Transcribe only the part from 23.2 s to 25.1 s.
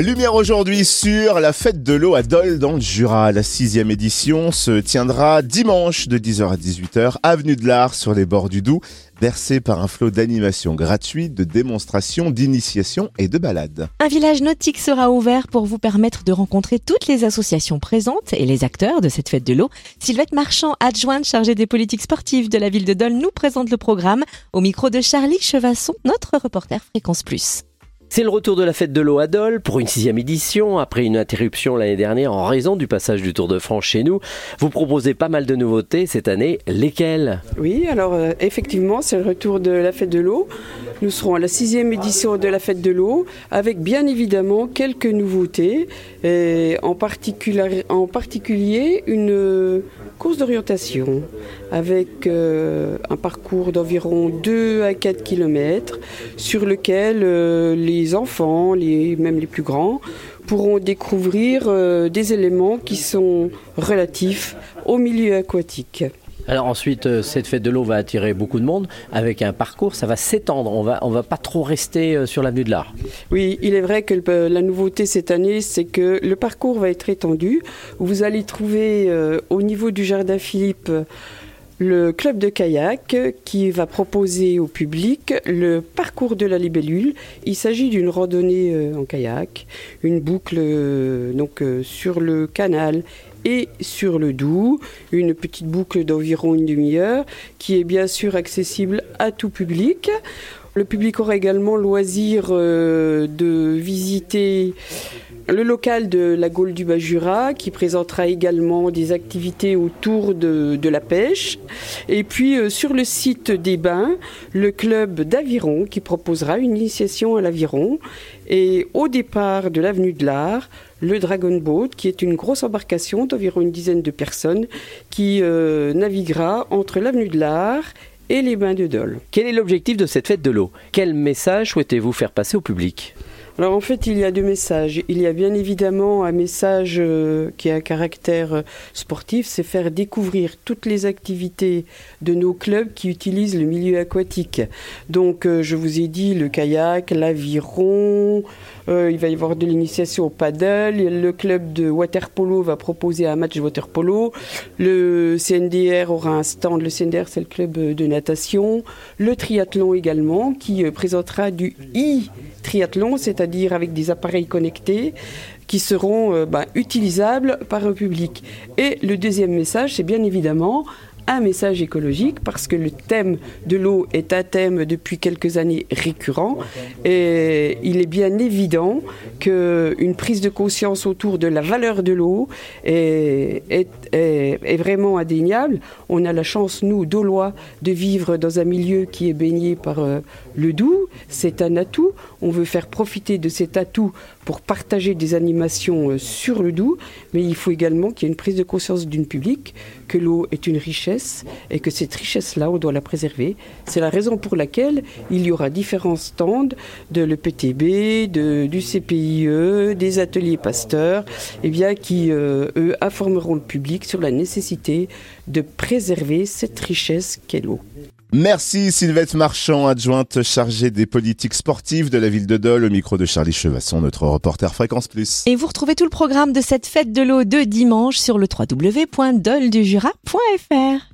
présente le programme au micro de